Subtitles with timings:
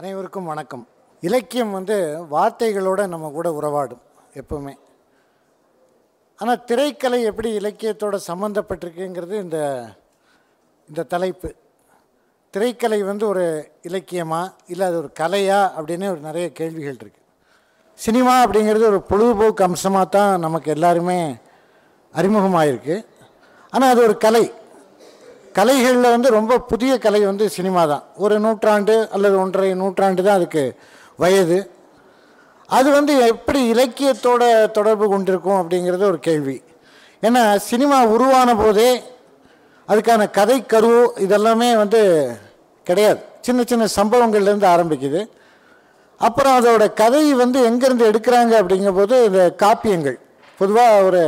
[0.00, 0.82] அனைவருக்கும் வணக்கம்.
[1.22, 1.96] இலக்கியம் வந்து
[2.30, 4.00] வார்த்தைகளோட நம்ம கூட உறவாடும்
[4.40, 4.72] எப்பவுமே.
[6.38, 9.58] ஆனால் திரைக்கலை எப்படி இலக்கியத்தோட சம்மந்தப்பட்டிருக்குங்கிறது இந்த
[10.88, 11.50] இந்த தலைப்பு.
[12.54, 13.44] திரைக்கலை வந்து ஒரு
[13.88, 17.26] இலக்கியமா இல்லை அது ஒரு கலையா அப்படின்னு ஒரு நிறைய கேள்விகள் இருக்குது
[17.98, 21.20] சினிமா அப்படிங்கிறது ஒரு பொழுதுபோக்கு அம்சமாக தான் நமக்கு எல்லாருமே
[22.14, 22.98] அறிமுகமாயிருக்கு.
[23.70, 24.44] ஆனால் அது ஒரு கலை.
[25.58, 28.04] கலைகளில் வந்து ரொம்ப புதிய கலை வந்து சினிமா தான்.
[28.16, 30.64] ஒரு நூற்றாண்டு அல்லது ஒன்றரை நூற்றாண்டு தான் அதுக்கு
[31.16, 31.58] வயது.
[32.66, 36.62] அது வந்து எப்படி இலக்கியத்தோட தொடர்பு கொண்டிருக்கும் அப்படிங்கிறது ஒரு கேள்வி.
[37.22, 38.90] ஏன்னா சினிமா உருவான போதே
[39.88, 42.00] அதுக்கான கதை கரு இதெல்லாமே வந்து
[42.84, 43.20] கிடையாது.
[43.40, 45.20] சின்ன சின்ன சம்பவங்கள்லேருந்து ஆரம்பிக்குது.
[46.18, 50.18] அப்புறம் அதோட கதை வந்து எங்கேருந்து எடுக்கிறாங்க அப்படிங்கும்போது இந்த காப்பியங்கள்.
[50.58, 51.22] பொதுவாக ஒரு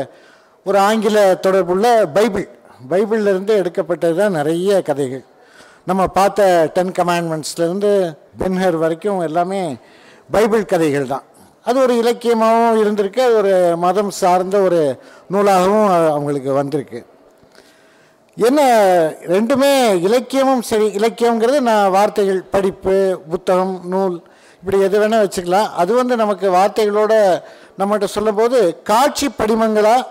[0.65, 2.49] ஒரு ஆங்கில தொடர்புள்ள பைபிள்.
[2.91, 5.25] பைபிள்லேருந்து எடுக்கப்பட்டது தான் நிறைய கதைகள்.
[5.89, 7.91] நம்ம பார்த்த டென் கமாண்ட்மெண்ட்ஸ்லேருந்து
[8.41, 9.61] பென்ஹர் வரைக்கும் எல்லாமே
[10.35, 11.25] பைபிள் கதைகள் தான்.
[11.69, 14.81] அது ஒரு இலக்கியமாகவும் இருந்திருக்கு அது ஒரு மதம் சார்ந்த ஒரு
[15.33, 17.01] நூலாகவும் அவங்களுக்கு வந்திருக்கு.
[18.37, 18.61] என்ன
[19.35, 19.73] ரெண்டுமே
[20.07, 22.95] இலக்கியமும் சரி இலக்கியங்கிறது நான் வார்த்தைகள் படிப்பு
[23.33, 24.17] புத்தகம் நூல்
[24.61, 25.71] இப்படி எது வேணால் வச்சுக்கலாம்.
[25.83, 27.13] அது வந்து நமக்கு வார்த்தைகளோட
[27.81, 28.59] நம்மகிட்ட சொல்லும்போது
[28.91, 30.09] காட்சி படிமங்களாக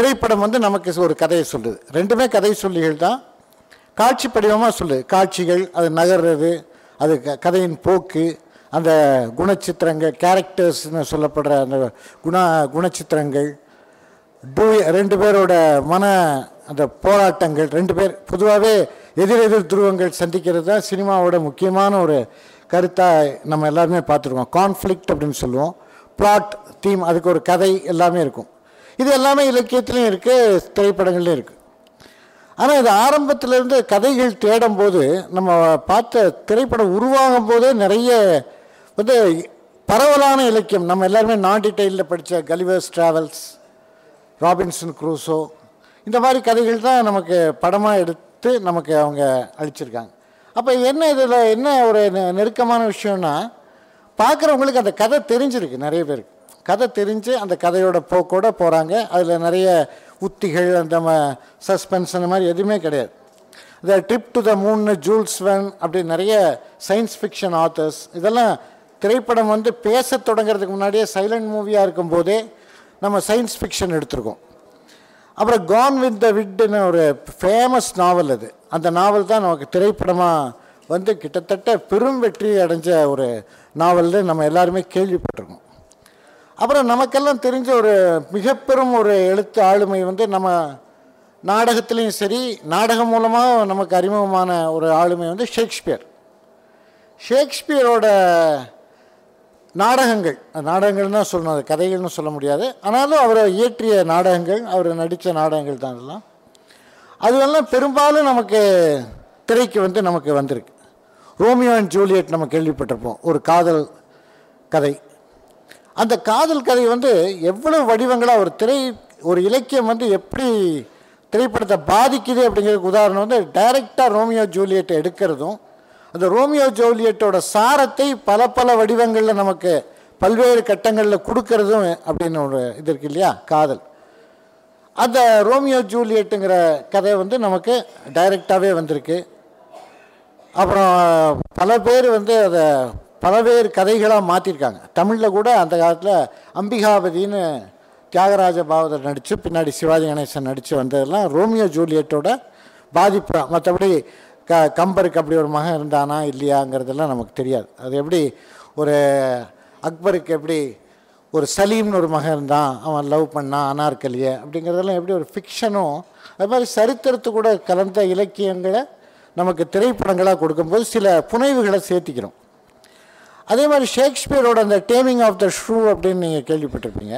[0.00, 1.78] திரைப்படம் வந்து நமக்கு ஒரு கதையை சொல்லுது.
[1.96, 3.18] ரெண்டுமே கதை சொல்லிகள் தான்.
[4.00, 6.50] காட்சி படிவமாக சொல்லுது காட்சிகள் அது நகர்றது
[7.02, 8.22] அது க கதையின் போக்கு
[8.76, 8.90] அந்த
[9.38, 11.78] குணச்சித்திரங்கள் கேரக்டர்ஸ்னு சொல்லப்படுற அந்த
[12.24, 12.36] குண
[12.74, 13.48] குணச்சித்திரங்கள்
[14.56, 15.54] டூ ரெண்டு பேரோட
[15.92, 16.04] மன
[16.72, 18.74] அந்த போராட்டங்கள் ரெண்டு பேர் பொதுவாகவே
[19.24, 22.18] எதிரெதிர் துருவங்கள் சந்திக்கிறது தான் சினிமாவோட முக்கியமான ஒரு
[22.74, 24.52] கருத்தாக நம்ம எல்லாருமே பார்த்துருக்கோம்.
[24.58, 25.74] கான்ஃப்ளிக்ட் அப்படின்னு சொல்லுவோம்.
[26.18, 28.50] பிளாட் தீம் அதுக்கு ஒரு கதை எல்லாமே இருக்கும்.
[29.00, 30.36] இது எல்லாமே இலக்கியத்துலேயும் இருக்குது
[30.74, 31.58] திரைப்படங்கள்லையும் இருக்குது
[32.58, 35.50] ஆனால் இது ஆரம்பத்திலேருந்து கதைகள் தேடும் போது நம்ம
[35.86, 38.10] பார்த்த திரைப்படம் உருவாகும் போதே நிறைய
[38.98, 39.14] வந்து
[39.88, 40.84] பரவலான இலக்கியம்.
[40.84, 43.42] நம்ம எல்லாருமே நான் டீட்டெயிலில் படித்த கலிவர்ஸ் ட்ராவல்ஸ்
[44.40, 45.38] ராபின்சன் க்ரூசோ
[46.06, 49.22] இந்த மாதிரி கதைகள் தான் நமக்கு படமாக எடுத்து நமக்கு அவங்க
[49.58, 50.12] அழிச்சிருக்காங்க
[50.56, 53.34] அப்போ என்ன இதில் என்ன ஒரு நெ- நெருக்கமான விஷயம்னா
[54.18, 56.32] பார்க்குறவங்களுக்கு அந்த கதை தெரிஞ்சிருக்கு நிறைய பேருக்கு.
[56.70, 59.68] கதை தெரிஞ்சு அந்த கதையோட போக்கோட போகிறாங்க அதில் நிறைய
[60.26, 60.96] உத்திகள் அந்த
[61.68, 63.12] சஸ்பென்ஸ் அந்த மாதிரி எதுவுமே கிடையாது.
[63.82, 66.34] இந்த trip to the moon Jules Verne அப்படி நிறைய
[66.88, 68.52] சயின்ஸ் ஃபிக்ஷன் ஆத்தர்ஸ் இதெல்லாம்
[69.02, 72.38] திரைப்படம் வந்து பேச தொடங்குறதுக்கு முன்னாடியே சைலண்ட் மூவியாக இருக்கும்போதே
[73.04, 74.40] நம்ம சயின்ஸ் ஃபிக்ஷன் எடுத்திருக்கோம்.
[75.38, 77.04] அப்புறம் கான் வித் த விட்னு ஒரு
[77.38, 78.48] ஃபேமஸ் நாவல் அது.
[78.76, 80.52] அந்த நாவல் தான் நமக்கு திரைப்படமாக
[80.92, 83.26] வந்து கிட்டத்தட்ட பெரும் வெற்றி அடைஞ்ச ஒரு
[83.82, 85.64] நாவல்னு நம்ம எல்லாருமே கேள்விப்பட்டிருக்கோம்.
[86.60, 87.92] அப்புறம் நமக்கெல்லாம் தெரிஞ்ச ஒரு
[88.34, 90.48] மிக பெரும் ஒரு எழுத்து ஆளுமை வந்து நம்ம
[91.50, 92.40] நாடகத்துலேயும் சரி
[92.74, 96.04] நாடகம் மூலமாக நமக்கு அறிமுகமான ஒரு ஆளுமை வந்து ஷேக்ஸ்பியர்.
[97.20, 98.06] ஷேக்ஸ்பியரோட
[99.74, 100.36] நாடகங்கள்
[100.68, 102.66] நாடகங்கள் தான் சொல்லணும் அது கதைகள்னு சொல்ல முடியாது.
[102.86, 106.24] ஆனாலும் அவரை இயற்றிய நாடகங்கள் அவர் நடித்த நாடகங்கள் தான் அதெல்லாம்
[107.26, 108.60] அதுவெல்லாம் பெரும்பாலும் நமக்கு
[109.48, 110.74] திரைக்கு வந்து நமக்கு வந்திருக்கு.
[111.44, 113.20] ரோமியோ அண்ட் ஜூலியட் நம்ம கேள்விப்பட்டிருப்போம்.
[113.28, 113.82] ஒரு காதல்
[114.74, 114.92] கதை.
[115.96, 118.78] அந்த காதல் கதை வந்து எவ்வளவு வடிவங்களாக ஒரு திரை
[119.22, 120.48] ஒரு இலக்கியம் வந்து எப்படி
[121.32, 125.58] திரைப்படத்தை பாதிக்குது அப்படிங்கிறதுக்கு உதாரணம் வந்து டைரெக்டாக ரோமியோ ஜூலியட்டை எடுக்கிறதும்
[126.14, 129.72] அந்த ரோமியோ ஜூலியட்டோட சாரத்தை பல பல வடிவங்களில் நமக்கு
[130.20, 133.82] பல்வேறு கட்டங்களில் கொடுக்கறதும் அப்படின்னு ஒரு இது இருக்கு இல்லையா காதல்.
[134.96, 136.54] அந்த ரோமியோ ஜூலியட்டுங்கிற
[136.88, 137.74] கதை வந்து நமக்கு
[138.14, 139.18] டைரெக்டாகவே வந்திருக்கு.
[140.54, 140.94] அப்புறம்
[141.54, 142.64] பல பேர் வந்து அதை
[143.22, 146.16] பலவேறு கதைகளாக மாற்றிருக்காங்க தமிழில் கூட அந்த காலத்தில்
[146.60, 147.42] அம்பிகாபதின்னு
[148.12, 152.28] தியாகராஜ பாவதர் நடித்து பின்னாடி சிவாஜி கணேசன் நடித்து வந்ததெல்லாம் ரோமியோ ஜூலியட்டோட
[152.96, 153.38] பாதிப்பு.
[153.54, 153.90] மற்றபடி
[154.48, 157.68] க கம்பருக்கு அப்படி ஒரு மகன் இருந்தானா இல்லையாங்கிறதெல்லாம் நமக்கு தெரியாது.
[157.84, 158.20] அது எப்படி
[158.80, 158.94] ஒரு
[159.88, 160.58] அக்பருக்கு எப்படி
[161.32, 165.96] ஒரு சலீம்னு ஒரு மகன் இருந்தான் அவன் லவ் பண்ணான் அனார்கலியை அப்படிங்கிறதெல்லாம் எப்படி ஒரு ஃபிக்ஷனும்
[166.36, 168.82] அது மாதிரி சரித்திரத்து கூட கலந்த இலக்கியங்களை
[169.36, 172.36] நமக்கு திரைப்படங்களாக கொடுக்கும்போது சில புனைவுகளை சேர்த்திக்கிறோம்.
[173.52, 177.16] அதே மாதிரி ஷேக்ஸ்பியரோட அந்த டேமிங் ஆஃப் த ஷூ அப்படின்னு நீங்கள் கேள்விப்பட்டிருப்பீங்க.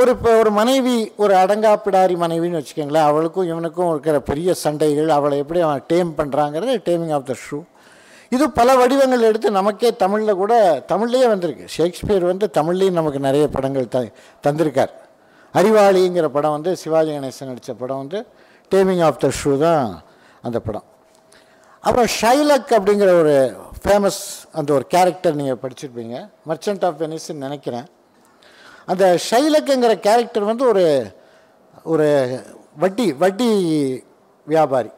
[0.00, 5.60] ஒரு இப்போ ஒரு மனைவி ஒரு அடங்காப்பிடாரி மனைவின்னு வச்சுக்கோங்களேன் அவளுக்கும் இவனுக்கும் இருக்கிற பெரிய சண்டைகள் அவளை எப்படி
[5.66, 7.58] அவன் டேம் பண்ணுறாங்கிறது டேமிங் ஆஃப் த ஷூ.
[8.36, 10.54] இது பல வடிவங்கள் எடுத்து நமக்கே தமிழில் கூட
[10.92, 11.66] தமிழ்லேயே வந்திருக்கு.
[11.76, 14.00] ஷேக்ஸ்பியர் வந்து தமிழ்லேயும் நமக்கு நிறைய படங்கள் த
[14.46, 14.92] தந்திருக்கார்.
[15.54, 18.18] அறிவாளிங்கிற படம் வந்து சிவாஜி கணேசன் நடித்த படம் வந்து
[18.72, 19.84] டேமிங் ஆஃப் த ஷூ தான்
[20.42, 20.86] அந்த படம்.
[21.84, 23.34] அப்புறம் ஷைலக் அப்படிங்கிற ஒரு
[23.86, 24.20] ஃபேமஸ்
[24.52, 26.16] அந்த ஒரு கேரக்டர் நீங்கள் படிச்சிருப்பீங்க.
[26.48, 27.86] மர்ச்சன்ட் ஆஃப் வெனிஸ்ன்னு நினைக்கிறேன்.
[28.86, 30.84] அந்த ஷைலக்குங்கிற கேரக்டர் வந்து ஒரு
[31.84, 32.06] ஒரு
[32.82, 33.48] வட்டி வட்டி
[34.46, 34.90] வியாபாரி.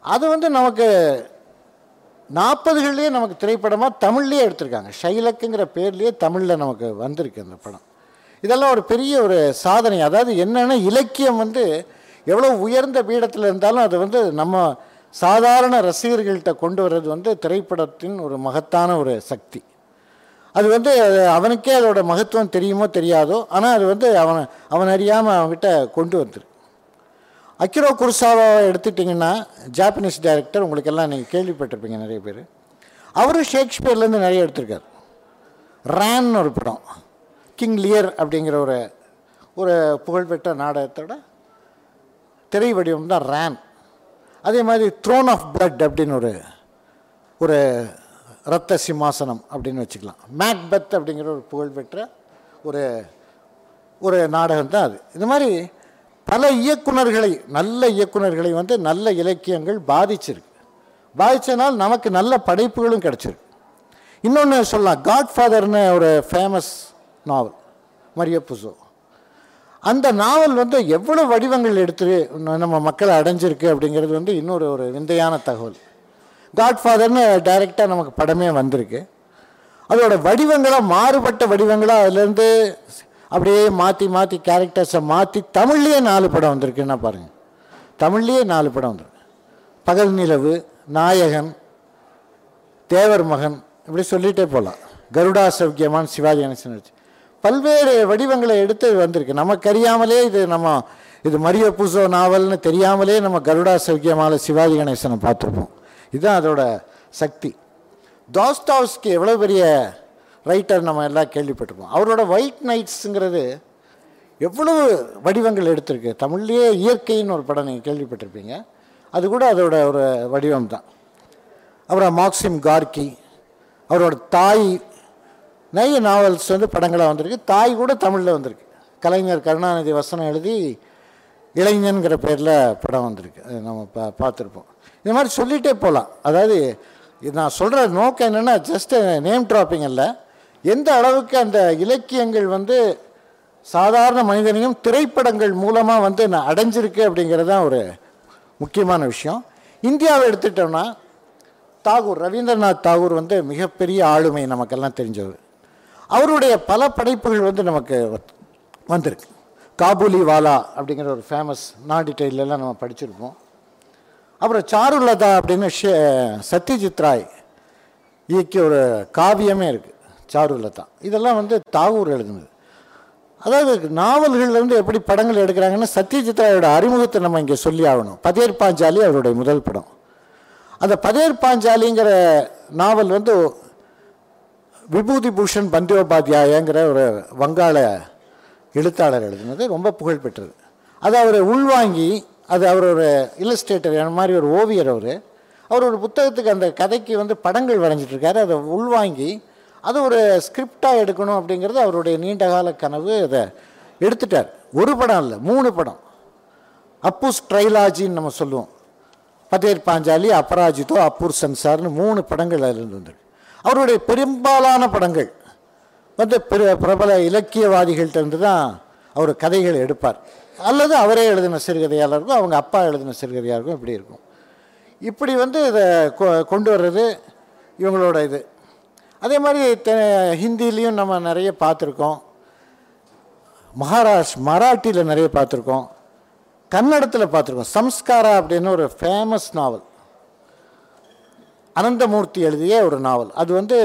[0.00, 0.88] அது வந்து நமக்கு
[2.34, 4.90] நாற்பதுகள்லேயே நமக்கு திரைப்படமாக தமிழ்லேயே எடுத்திருக்காங்க.
[5.02, 7.84] ஷைலக்குங்கிற பேர்லேயே தமிழில் நமக்கு வந்திருக்கு அந்த படம்.
[8.40, 10.00] இதெல்லாம் ஒரு பெரிய ஒரு சாதனை.
[10.00, 11.64] அதாவது என்னென்னா இலக்கியம் வந்து
[12.24, 14.56] எவ்வளோ உயர்ந்த பீடத்தில் இருந்தாலும் அது வந்து நம்ம
[15.14, 19.60] சாதாரண ரசிகர்கள்ட்ட கொண்டு வர்றது வந்து திரைப்படத்தின் ஒரு மகத்தான ஒரு சக்தி.
[20.54, 20.92] அது வந்து
[21.34, 24.40] அவனுக்கே அதோட மகத்துவம் தெரியுமோ தெரியாதோ ஆனால் அது வந்து அவன்
[24.74, 26.46] அவன் அறியாமல் அவன்கிட்ட கொண்டு வந்துரு.
[27.64, 29.32] அக்கிரோ குருசாவை எடுத்துட்டிங்கன்னா
[29.78, 32.42] ஜாப்பனீஸ் டைரக்டர் உங்களுக்கெல்லாம் நீங்கள் கேள்விப்பட்டிருப்பீங்க நிறைய பேர்.
[33.20, 34.86] அவரும் ஷேக்ஸ்பியர்லேருந்து நிறைய எடுத்திருக்கார்.
[35.84, 36.82] ரேன்னு ஒரு படம்.
[37.58, 38.78] கிங் லியர் அப்படிங்கிற ஒரு
[39.60, 39.74] ஒரு
[40.04, 41.12] புகழ்பெற்ற நாடகத்தோட
[42.52, 43.58] திரை வடிவம் தான் ரேன்
[44.42, 46.42] அதே மாதிரி த்ரோன் ஆஃப் பிளட் அப்படின்னு ஒரு
[47.38, 47.86] ஒரு
[48.44, 50.20] ரத்த சிம்மாசனம் அப்படின்னு வச்சுக்கலாம்.
[50.38, 52.08] மேக்பெத் அப்படிங்கிற ஒரு புகழ்பெற்ற
[52.62, 53.04] ஒரு
[54.00, 55.00] ஒரு நாடகம் தான் அது.
[55.14, 55.68] இந்த மாதிரி
[56.24, 60.50] பல இயக்குனர்களை நல்ல இயக்குனர்களை வந்து நல்ல இலக்கியங்கள் பாதிச்சிருக்கு.
[61.18, 63.48] பாதித்தனால் நமக்கு நல்ல படைப்புகளும் கிடச்சிருக்கு.
[64.22, 65.02] இன்னொன்று சொல்லலாம்.
[65.02, 66.72] காட்ஃபாதர்னு ஒரு ஃபேமஸ்
[67.24, 67.54] நாவல்
[68.16, 68.74] மரிய புசோ
[69.90, 72.08] அந்த நாவல் வந்து எவ்வளோ வடிவங்கள் எடுத்து
[72.64, 75.78] நம்ம மக்களை அடைஞ்சிருக்கு அப்படிங்கிறது வந்து இன்னொரு ஒரு விந்தையான தகவல்.
[76.58, 79.00] காட்ஃபாதர்னு டைரெக்டாக நமக்கு படமே வந்திருக்கு.
[79.90, 82.46] அதோட வடிவங்களாக மாறுபட்ட வடிவங்களாக அதுலேருந்து
[83.34, 87.34] அப்படியே மாற்றி மாற்றி கேரக்டர்ஸை மாற்றி தமிழ்லேயே நாலு படம் வந்திருக்குன்னா பாருங்கள்
[88.02, 89.20] தமிழ்லேயே நாலு படம் வந்திருக்கு.
[89.86, 90.52] பகல் நிலவு
[90.96, 91.50] நாயகன்
[92.90, 93.56] தேவர் மகன்
[93.86, 94.80] இப்படி சொல்லிகிட்டே போகலாம்.
[95.16, 96.92] கருடா சௌக்கியமான் சிவாஜி கணேசன் வச்சு
[97.44, 99.40] பல்வேறு வடிவங்களை எடுத்து வந்திருக்கு.
[99.42, 100.74] நமக்கு அறியாமலே இது நம்ம
[101.28, 105.72] இது மரிய பூசோ நாவல்னு தெரியாமலே நம்ம கருடா சௌக்கியமான சிவாஜி கணேசனை பார்த்துருப்போம்.
[106.14, 106.62] இதுதான் அதோட
[107.20, 107.50] சக்தி.
[108.38, 109.62] தாஸ்தாவ்ஸ்கி எவ்வளோ பெரிய
[110.50, 111.92] ரைட்டர் நம்ம எல்லாம் கேள்விப்பட்டிருப்போம்.
[111.96, 113.42] அவரோட ஒயிட் நைட்ஸுங்கிறது
[114.46, 114.82] எவ்வளவு
[115.26, 116.12] வடிவங்கள் எடுத்திருக்கு.
[116.24, 118.54] தமிழ்லேயே இயற்கைன்னு ஒரு படம் நீங்கள் கேள்விப்பட்டிருப்பீங்க.
[119.16, 120.04] அது கூட அதோட ஒரு
[120.34, 120.86] வடிவம் தான்
[121.88, 123.08] அப்புறம் மாக்சிம் கார்கி
[123.90, 124.66] அவரோட தாய்
[125.76, 127.38] நிறைய நாவல்ஸ் வந்து படங்களாக வந்திருக்கு.
[127.44, 128.66] தாய் கூட தமிழில் வந்திருக்கு.
[129.00, 130.56] கலைஞர் கருணாநிதி வசனம் எழுதி
[131.54, 133.40] இளைஞன்கிற பேரில் படம் வந்திருக்கு.
[133.44, 134.68] அது நம்ம பா பார்த்துருப்போம்.
[135.02, 136.56] இந்த மாதிரி சொல்லிகிட்டே போகலாம் அதாவது
[137.22, 140.06] இது நான் சொல்கிற நோக்கம் என்னென்னா ஜஸ்ட் நேம் ட்ராப்பிங் இல்லை
[140.62, 142.76] எந்த அளவுக்கு அந்த இலக்கியங்கள் வந்து
[143.66, 147.80] சாதாரண மனிதனையும் திரைப்படங்கள் மூலமாக வந்து நான் அடைஞ்சிருக்கு அப்படிங்கிறது தான் ஒரு
[148.58, 149.40] முக்கியமான விஷயம்.
[149.80, 150.84] இந்தியாவை எடுத்துட்டோம்னா
[151.84, 155.40] தாகூர் ரவீந்திரநாத் தாகூர் வந்து மிகப்பெரிய ஆளுமை நமக்கெல்லாம் தெரிஞ்சவர்.
[156.16, 157.96] அவருடைய பல படைப்புகள் வந்து நமக்கு
[158.92, 159.28] வந்திருக்கு.
[159.82, 163.34] காபூலி வாலா அப்படிங்கிற ஒரு ஃபேமஸ் நாடி நாடிட்டைலெல்லாம் நம்ம படிச்சிருப்போம்.
[164.42, 165.92] அப்புறம் சாருலதா அப்படின்னு ஷே
[166.50, 167.24] சத்யஜித் ராய்
[168.28, 168.80] இயக்கிய ஒரு
[169.18, 169.98] காவியமே இருக்குது
[170.32, 170.84] சாருலதா.
[171.00, 172.48] இதெல்லாம் வந்து தாகூர் எழுதுனது.
[173.38, 178.18] அதாவது நாவல்கள்லேருந்து எப்படி படங்கள் எடுக்கிறாங்கன்னா சத்யஜித் ராயோட அறிமுகத்தை நம்ம இங்கே சொல்லி ஆகணும்.
[178.28, 179.88] பதேர் பாஞ்சாலி அவருடைய முதல் படம்.
[180.78, 182.10] அந்த பதேர் பாஞ்சாலிங்கிற
[182.82, 183.34] நாவல் வந்து
[184.90, 188.02] விபூதி பூஷன் பந்தியோபாத்யாயங்கிற ஒரு வங்காள
[188.72, 190.54] எழுத்தாளர் எழுதினது ரொம்ப புகழ்பெற்றது
[191.00, 195.22] அதை அவர் உள்வாங்கி அது அவர் ஒரு இல்லஸ்ட்ரேட்டர் அந்த மாதிரி ஒரு ஓவியர் அவர்.
[195.68, 199.42] அவர் ஒரு புத்தகத்துக்கு அந்த கதைக்கு வந்து படங்கள் வரைஞ்சிட்ருக்காரு அதை உள்வாங்கி
[199.80, 203.22] அது ஒரு ஸ்கிரிப்டாக எடுக்கணும் அப்படிங்கிறது அவருடைய நீண்டகால கனவு.
[203.22, 203.40] அதை
[204.00, 204.48] எடுத்துட்டார்.
[204.72, 205.98] ஒரு படம் இல்லை மூணு படம்.
[207.02, 208.68] அப்பூஸ் ட்ரைலாஜின்னு நம்ம சொல்லுவோம்.
[209.50, 213.21] பதேர் பாஞ்சாலி அபராஜிதோ அப்பூர் சன்சார்னு மூணு படங்கள் அதில் வந்திருக்கு
[213.62, 215.32] அவருடைய பெரும்பாலான படங்கள்
[216.16, 218.80] வந்து பிர பிரபல இலக்கியவாதிகள்கிட்ட இருந்து தான்
[219.14, 220.16] அவர் கதைகள் எடுப்பார்.
[220.58, 224.18] அல்லது அவரே எழுதின சிறுகதையாக இருக்கும் அவங்க அப்பா எழுதின சிறுகதையாக இருக்கும் இப்படி இருக்கும்.
[225.00, 227.18] இப்படி வந்து இதை கொ- கொண்டு வர்றது
[227.82, 228.46] இவங்களோட இது.
[229.20, 229.92] அதே மாதிரி தெ
[230.34, 232.22] ஹிந்திலையும் நம்ம நிறைய பார்த்துருக்கோம்.
[233.80, 235.88] மகாராஷ் மராட்டியில் நிறைய பார்த்துருக்கோம்.
[236.68, 237.64] கன்னடத்தில் பார்த்துருக்கோம்.
[237.74, 239.82] சம்ஸ்காரா அப்படின்னு ஒரு ஃபேமஸ் நாவல்
[241.80, 243.30] அனந்தமூர்த்தி எழுதிய ஒரு நாவல்.
[243.34, 243.76] அது வந்து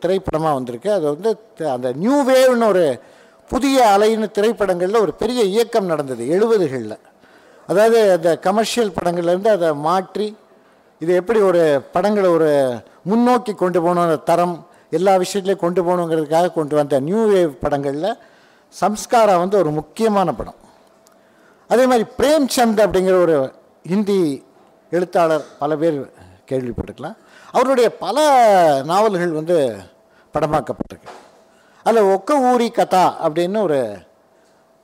[0.00, 0.92] திரைப்படமாக வந்திருக்கு.
[0.92, 1.30] அது வந்து
[1.72, 2.84] அந்த நியூ வேவ்னு ஒரு
[3.48, 6.96] புதிய அலைன்னு திரைப்படங்களில் ஒரு பெரிய இயக்கம் நடந்தது எழுபதுகளில்.
[7.66, 10.36] அதாவது அந்த கமர்ஷியல் படங்கள்லேருந்து அதை மாற்றி
[10.98, 12.50] இது எப்படி ஒரு படங்களை ஒரு
[13.02, 14.56] முன்னோக்கி கொண்டு போகணும் அந்த தரம்
[14.90, 18.10] எல்லா விஷயத்துலையும் கொண்டு போகணுங்கிறதுக்காக கொண்டு வந்த நியூ வேவ் படங்களில்
[18.80, 20.58] சம்ஸ்காரா வந்து ஒரு முக்கியமான படம்.
[21.68, 23.36] அதே மாதிரி பிரேம்சந்த் அப்படிங்கிற ஒரு
[23.92, 24.18] ஹிந்தி
[24.90, 25.98] எழுத்தாளர் பல பேர்
[26.50, 27.16] கேள்விப்பட்டிருக்கலாம்.
[27.54, 28.18] அவருடைய பல
[28.84, 29.56] நாவல்கள் வந்து
[30.34, 31.10] படமாக்கப்பட்டிருக்கு.
[31.82, 33.78] அதில் ஒக்க ஊரி கதா அப்படின்னு ஒரு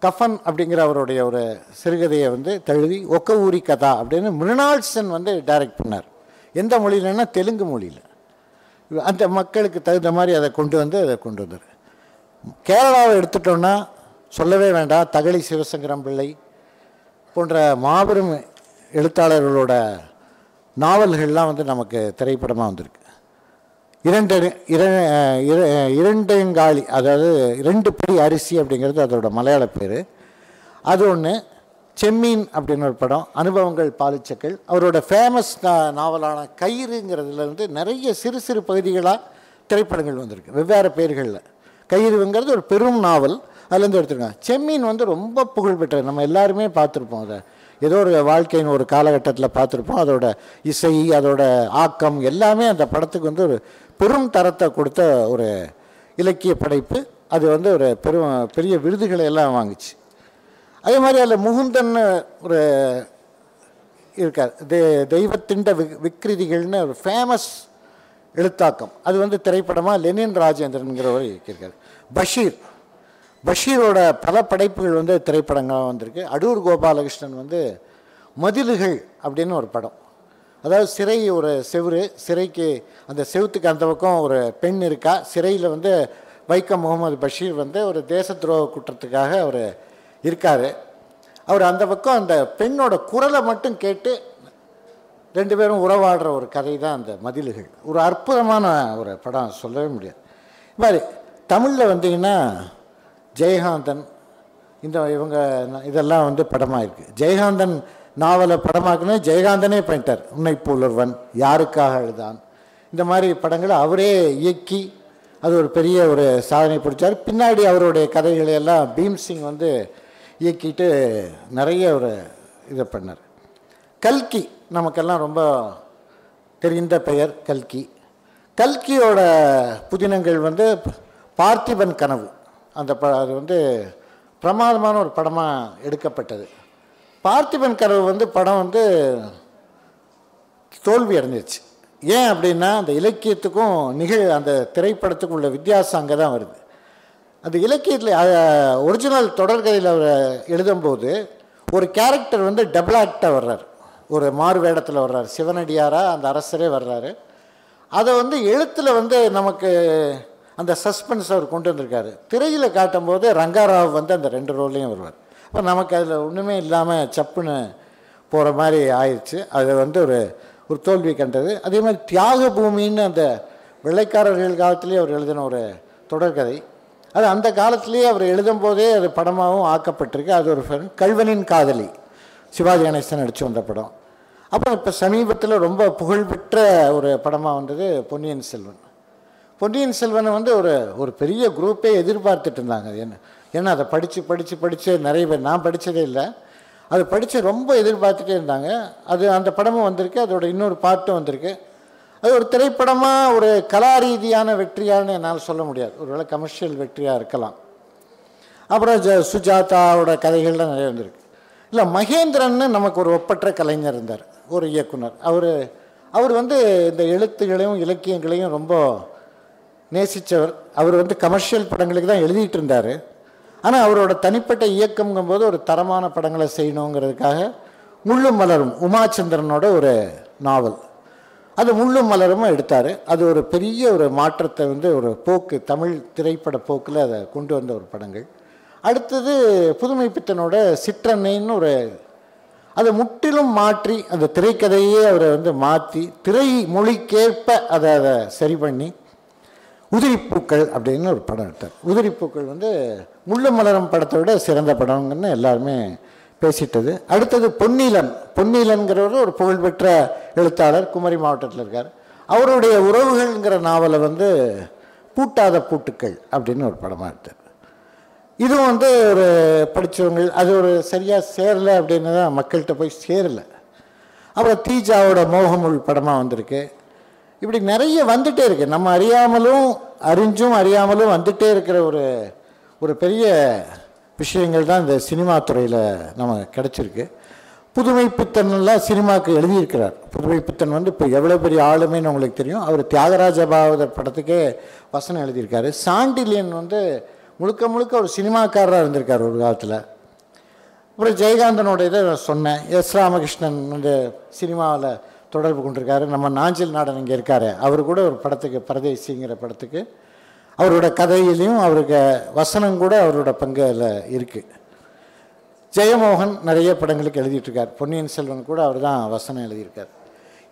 [0.03, 1.41] கஃபன் அப்படிங்கிற அவருடைய ஒரு
[1.81, 6.07] சிறுகதையை வந்து தழுவி ஒக்க ஊரி கதா அப்படின்னு மிருணால் சென் வந்து டைரக்ட் பண்ணார்.
[6.53, 8.07] எந்த மொழியிலன்னா தெலுங்கு மொழியில்.
[9.05, 11.67] அந்த மக்களுக்கு தகுந்த மாதிரி அதை கொண்டு வந்து அதை கொண்டு வந்தார்.
[12.69, 13.75] கேரளாவை எடுத்துட்டோன்னா
[14.29, 16.29] சொல்லவே வேண்டாம் தகழி சிவசங்கரம் பிள்ளை
[17.35, 18.33] போன்ற மாபெரும்
[18.93, 19.73] எழுத்தாளர்களோட
[20.81, 22.99] நாவல்கள்லாம் வந்து நமக்கு திரைப்படமாக வந்திருக்கு.
[24.03, 30.05] இரண்டு இர- இர- இரண்டங்காளி அதாவது இரண்டு படி அரிசி அப்படிங்கிறது அதோட மலையாள பேர்.
[30.83, 31.45] அது ஒன்று
[32.01, 34.59] செம்மீன் அப்படின்னு ஒரு படம் அனுபவங்கள் பாலிச்சக்கள்.
[34.69, 39.21] அவரோட ஃபேமஸ் நாவலான கயிறுங்கிறதுல வந்து நிறைய சிறு சிறு பகுதிகளாக
[39.67, 41.41] திரைப்படங்கள் வந்திருக்கு வெவ்வேறு பேர்களில்.
[41.93, 44.33] கயிறுங்கிறது ஒரு பெரும் நாவல் அதுலேருந்து எடுத்துருக்காங்க.
[44.49, 47.41] செம்மீன் வந்து ரொம்ப புகழ்பெற்றது நம்ம எல்லாருமே பார்த்துருப்போம் அதை.
[47.81, 50.01] ஏதோ ஒரு வாழ்க்கையின் ஒரு காலகட்டத்தில் பார்த்துருப்போம்.
[50.03, 50.33] அதோட
[50.63, 53.63] இசை அதோட ஆக்கம் எல்லாமே அந்த படத்துக்கு வந்து ஒரு
[53.97, 55.69] பெரும் தரத்தை கொடுத்த ஒரு
[56.17, 56.99] இலக்கிய படைப்பு.
[57.29, 59.93] அது வந்து ஒரு பெரும் பெரிய விருதுகளை எல்லாம் வாங்குச்சு.
[60.85, 62.61] அதே மாதிரி அதில் முகுந்தன்னு ஒரு
[64.17, 64.53] இருக்கார்.
[64.67, 64.79] தெ
[65.15, 67.49] தெய்வத்திண்ட வி விக்ரிதிகள்னு ஒரு ஃபேமஸ்
[68.35, 68.93] எழுத்தாக்கம்.
[69.03, 71.77] அது வந்து திரைப்படமாக லெனின் ராஜேந்திரன்கிறவர் இயக்கியிருக்கார்.
[72.15, 72.57] பஷீர்.
[73.47, 76.23] பஷீரோட பல படைப்புகள் வந்து திரைப்படங்களாக வந்திருக்கு.
[76.35, 77.61] அடூர் கோபாலகிருஷ்ணன் வந்து
[78.43, 79.97] மதிலுகள் அப்படின்னு ஒரு படம்.
[80.65, 82.67] அதாவது சிறை ஒரு செவுரு சிறைக்கு
[83.11, 85.93] அந்த செவுத்துக்கு அந்த பக்கம் ஒரு பெண் இருக்கா சிறையில் வந்து
[86.51, 89.63] வைக்கம் முகமது பஷீர் வந்து ஒரு தேச துரோக குற்றத்துக்காக அவர்
[90.29, 90.69] இருக்கார்.
[91.51, 94.13] அவர் அந்த பக்கம் அந்த பெண்ணோட குரலை மட்டும் கேட்டு
[95.35, 97.69] ரெண்டு பேரும் உறவாடுற ஒரு கதை தான் அந்த மதில்கள்.
[97.91, 98.67] ஒரு அற்புதமான
[99.01, 100.19] ஒரு படம் சொல்லவே முடியாது.
[100.71, 101.01] இது மாதிரி
[101.53, 102.37] தமிழில் வந்தீங்கன்னா
[103.37, 104.05] ஜெயகாந்தன்
[104.83, 107.83] இந்த இவங்க இதெல்லாம் வந்து படமாக இருக்குது ஜெயகாந்தன்
[108.17, 110.23] நாவலை படமாக்குனா ஜெயகாந்தனே பண்ணிட்டார்.
[110.31, 110.57] உன்னை
[111.35, 112.43] யாருக்காக அழுதான்
[112.91, 114.95] இந்த மாதிரி படங்களை அவரே இயக்கி
[115.43, 117.17] அது ஒரு பெரிய ஒரு சாதனை பிடிச்சார்.
[117.27, 119.93] பின்னாடி அவருடைய கதைகளை எல்லாம் பீம்சிங் வந்து
[120.39, 120.89] இயக்கிட்டு
[121.51, 122.23] நிறைய ஒரு
[122.71, 123.23] இதை பண்ணார்.
[123.99, 125.71] கல்கி நமக்கெல்லாம் ரொம்ப
[126.59, 127.91] தெரிந்த பெயர் கல்கி.
[128.59, 129.21] கல்கியோட
[129.91, 130.83] புதினங்கள் வந்து
[131.39, 132.29] பார்த்திபன் கனவு.
[132.75, 133.57] அந்த ப அது வந்து
[134.43, 136.47] பிரமாதமான ஒரு படமாக எடுக்கப்பட்டது.
[137.25, 138.83] பார்த்திபன் கரவு வந்து படம் வந்து
[140.87, 141.61] தோல்வி அடைஞ்சிருச்சு.
[142.03, 146.59] ஏன் அப்படின்னா அந்த இலக்கியத்துக்கும் நிகழ் அந்த திரைப்படத்துக்கும் உள்ள வித்தியாசம் அங்கே தான் வருது.
[147.45, 148.15] அந்த இலக்கியத்தில்
[148.87, 150.09] ஒரிஜினல் தொடர்கதையில் அவர்
[150.55, 151.11] எழுதும்போது
[151.77, 153.65] ஒரு கேரக்டர் வந்து டபுள் ஆக்டாக வர்றார்.
[154.15, 155.29] ஒரு மாறு வேடத்தில் வர்றார்.
[155.37, 157.11] சிவனடியாராக அந்த அரசரே வர்றாரு.
[157.89, 159.71] அதை வந்து எழுத்தில் வந்து நமக்கு
[160.57, 162.19] அந்த சஸ்பென்ஸ் அவர் கொண்டு வந்திருக்காரு.
[162.29, 165.19] திரையில் காட்டும்போது ரங்காராவ் வந்து அந்த ரெண்டு ரோல்லையும் வருவார்.
[165.47, 167.75] அப்போ நமக்கு அதில் ஒன்றுமே இல்லாமல் சப்புன்னு
[168.29, 170.19] போகிற மாதிரி ஆயிடுச்சு அது வந்து ஒரு
[170.69, 171.63] ஒரு தோல்வி கண்டது.
[171.63, 173.49] அதே மாதிரி தியாக பூமின்னு அந்த
[173.85, 175.75] வெள்ளைக்காரர்கள் காலத்திலேயே அவர் எழுதின ஒரு
[176.11, 176.63] தொடர்கதை.
[177.13, 180.29] அது அந்த காலத்திலேயே அவர் எழுதும் போதே அது படமாகவும் ஆக்கப்பட்டிருக்கு.
[180.29, 180.91] அது ஒரு film.
[181.03, 181.89] கல்வனின் காதலி.
[182.49, 183.91] சிவாஜி கணேசன் நடித்து வந்த படம்.
[184.49, 186.59] அப்புறம் இப்போ சமீபத்தில் ரொம்ப புகழ்பெற்ற
[186.95, 188.81] ஒரு படமாக வந்தது பொன்னியின் செல்வன்.
[189.61, 192.89] பொன்னியின் செல்வனை வந்து ஒரு ஒரு பெரிய குரூப்பே எதிர்பார்த்துட்டு இருந்தாங்க.
[192.91, 193.17] அது என்ன
[193.53, 196.25] ஏன்னா அதை படித்து படித்து படித்து நிறைய பேர் நான் படித்ததே இல்லை.
[196.89, 198.93] அது படித்து ரொம்ப எதிர்பார்த்துட்டே இருந்தாங்க.
[199.07, 201.59] அது அந்த படமும் வந்திருக்கு அதோட இன்னொரு பாட்டும் வந்திருக்கு.
[202.23, 205.93] அது ஒரு திரைப்படமாக ஒரு கலா ரீதியான வெற்றியான்னு என்னால் சொல்ல முடியாது.
[205.99, 207.55] ஒருவேளை கமர்ஷியல் வெற்றியாக இருக்கலாம்.
[208.67, 211.21] அப்புறம் ஜ சுஜாதாவோட கதைகள்லாம் நிறைய வந்திருக்கு.
[211.71, 214.27] இல்லை மகேந்திரன்னு நமக்கு ஒரு ஒப்பற்ற கலைஞர் இருந்தார்.
[214.49, 215.17] ஒரு இயக்குனர்.
[215.21, 215.71] அவர்
[216.11, 219.09] அவர் வந்து இந்த எழுத்துகளையும் இலக்கியங்களையும் ரொம்ப
[219.93, 222.93] நேசித்தவர் அவர் வந்து கமர்ஷியல் படங்களுக்கு தான் எழுதிட்டு இருந்தார்
[223.65, 227.39] ஆனால் அவரோட தனிப்பட்ட இயக்கம்ங்கும்போது ஒரு தரமான படங்களை செய்யணுங்கிறதுக்காக
[228.05, 229.93] முள்ளும் மலரும் உமாச்சந்திரனோட ஒரு
[230.39, 230.79] நாவல்.
[231.57, 232.91] அது முள்ளும் மலரும் எடுத்தார்.
[233.13, 237.87] அது ஒரு பெரிய ஒரு மாற்றத்தை வந்து ஒரு போக்கு தமிழ் திரைப்பட போக்கில் அதை கொண்டு வந்த ஒரு
[237.93, 238.25] படங்கள்.
[238.85, 239.33] அடுத்தது
[239.81, 240.55] புதுமை பித்தனோட
[240.85, 241.73] சிற்றன்னைன்னு ஒரு
[242.77, 248.89] அதை முற்றிலும் மாற்றி அந்த திரைக்கதையே அவரை வந்து மாற்றி திரை மொழிக்கேற்ப அதை அதை சரி பண்ணி
[249.97, 251.75] உதிரிப்பூக்கள் அப்படின்னு ஒரு படம் எடுத்தார்.
[251.91, 252.71] உதிரிப்பூக்கள் வந்து
[253.31, 255.77] முள்ளு மலரும் படத்தை விட சிறந்த படம்னு எல்லாருமே
[256.43, 256.93] பேசிட்டது.
[257.15, 259.87] அடுத்தது பொன்னீலன் பொன்னீலன்கிறவர் ஒரு புகழ்பெற்ற
[260.41, 261.91] எழுத்தாளர் குமரி மாவட்டத்தில் இருக்கார்.
[262.35, 264.29] அவருடைய உறவுகள்ங்கிற நாவலை வந்து
[265.17, 267.37] பூட்டாத பூட்டுக்கள் அப்படின்னு ஒரு படமாக எடுத்தார்.
[268.45, 269.27] இதுவும் வந்து ஒரு
[269.75, 273.45] படித்தவங்க அது ஒரு சரியாக சேரலை அப்படின்னு தான் மக்கள்கிட்ட போய் சேரலை.
[274.37, 276.61] அப்புறம் தீஜாவோட மோகமுள் படமாக வந்திருக்கு.
[277.41, 278.67] இப்படி நிறைய வந்துட்டே இருக்கு.
[278.67, 279.67] நம்ம அறியாமலும்
[280.11, 282.03] அறிஞ்சும் அறியாமலும் வந்துட்டே இருக்கிற ஒரு
[282.79, 283.25] ஒரு பெரிய
[284.17, 285.81] விஷயங்கள் தான் இந்த சினிமா துறையில்
[286.17, 287.05] நம்ம கிடச்சிருக்கு.
[287.73, 289.95] புதுமை பித்தன்லாம் சினிமாவுக்கு எழுதியிருக்கிறார்.
[290.11, 292.63] புதுமை வந்து இப்போ எவ்வளோ பெரிய ஆளுமைன்னு உங்களுக்கு தெரியும்.
[292.63, 294.57] அவர் தியாகராஜ பாகவதர் படத்துக்கே
[294.91, 295.73] வசனம் எழுதியிருக்காரு.
[295.85, 299.79] சாண்டிலியன் வந்து முழுக்க முழுக்க ஒரு சினிமாக்காரராக இருந்திருக்கார் ஒரு காலத்தில்.
[300.91, 302.61] அப்புறம் ஜெயகாந்தனோட இதை நான் சொன்னேன்.
[302.69, 304.99] எஸ் ராமகிருஷ்ணன் வந்து சினிமாவில்
[305.35, 306.05] தொடர்பு கொண்டிருக்காரு.
[306.15, 307.49] நம்ம நாஞ்சில் நாடன் இங்கே இருக்கார்.
[307.67, 309.81] அவர் கூட ஒரு படத்துக்கு பரதேசிங்கிற படத்துக்கு.
[310.61, 312.01] அவரோட கதையிலையும் அவருக்கு
[312.39, 314.59] வசனம் கூட அவரோட பங்கு அதில் இருக்குது
[315.77, 317.71] ஜெயமோகன் நிறைய படங்களுக்கு எழுதிட்டுருக்கார்.
[317.79, 319.91] பொன்னியின் செல்வன் கூட அவர் தான் வசனம் எழுதியிருக்கார்.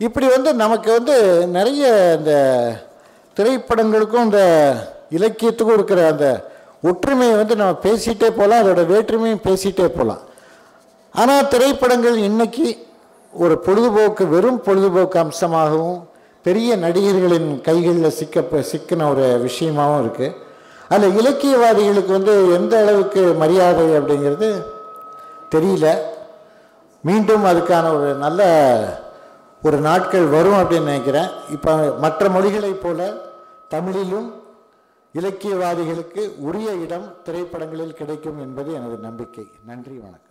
[0.07, 1.17] இப்படி வந்து நமக்கு வந்து
[1.57, 1.85] நிறைய
[2.19, 2.33] இந்த
[3.37, 4.43] திரைப்படங்களுக்கும் இந்த
[5.17, 6.27] இலக்கியத்துக்கும் இருக்கிற அந்த
[6.91, 8.63] ஒற்றுமையை வந்து நம்ம பேசிகிட்டே போகலாம்.
[8.63, 10.23] அதோட வேற்றுமையும் பேசிகிட்டே போகலாம்.
[11.15, 12.69] ஆனால் திரைப்படங்கள் இன்றைக்கி
[13.33, 16.09] ஒரு பொழுதுபோக்கு வெறும் பொழுதுபோக்கு அம்சமாகவும்
[16.43, 20.37] பெரிய நடிகர்களின் கைகளில் சிக்க சிக்கின ஒரு விஷயமாகவும் இருக்குது
[20.89, 24.49] அதில் இலக்கியவாதிகளுக்கு வந்து எந்த அளவுக்கு மரியாதை அப்படிங்கிறது
[25.55, 25.99] தெரியல.
[27.01, 28.43] மீண்டும் அதுக்கான ஒரு நல்ல
[29.63, 31.29] ஒரு நாட்கள் வரும் அப்படின்னு நினைக்கிறேன்.
[31.51, 33.13] இப்போ மற்ற மொழிகளைப் போல
[33.69, 34.35] தமிழிலும்
[35.15, 39.47] இலக்கியவாதிகளுக்கு உரிய இடம் திரைப்படங்களில் கிடைக்கும் என்பது எனது நம்பிக்கை.
[39.67, 40.28] நன்றி வணக்கம்.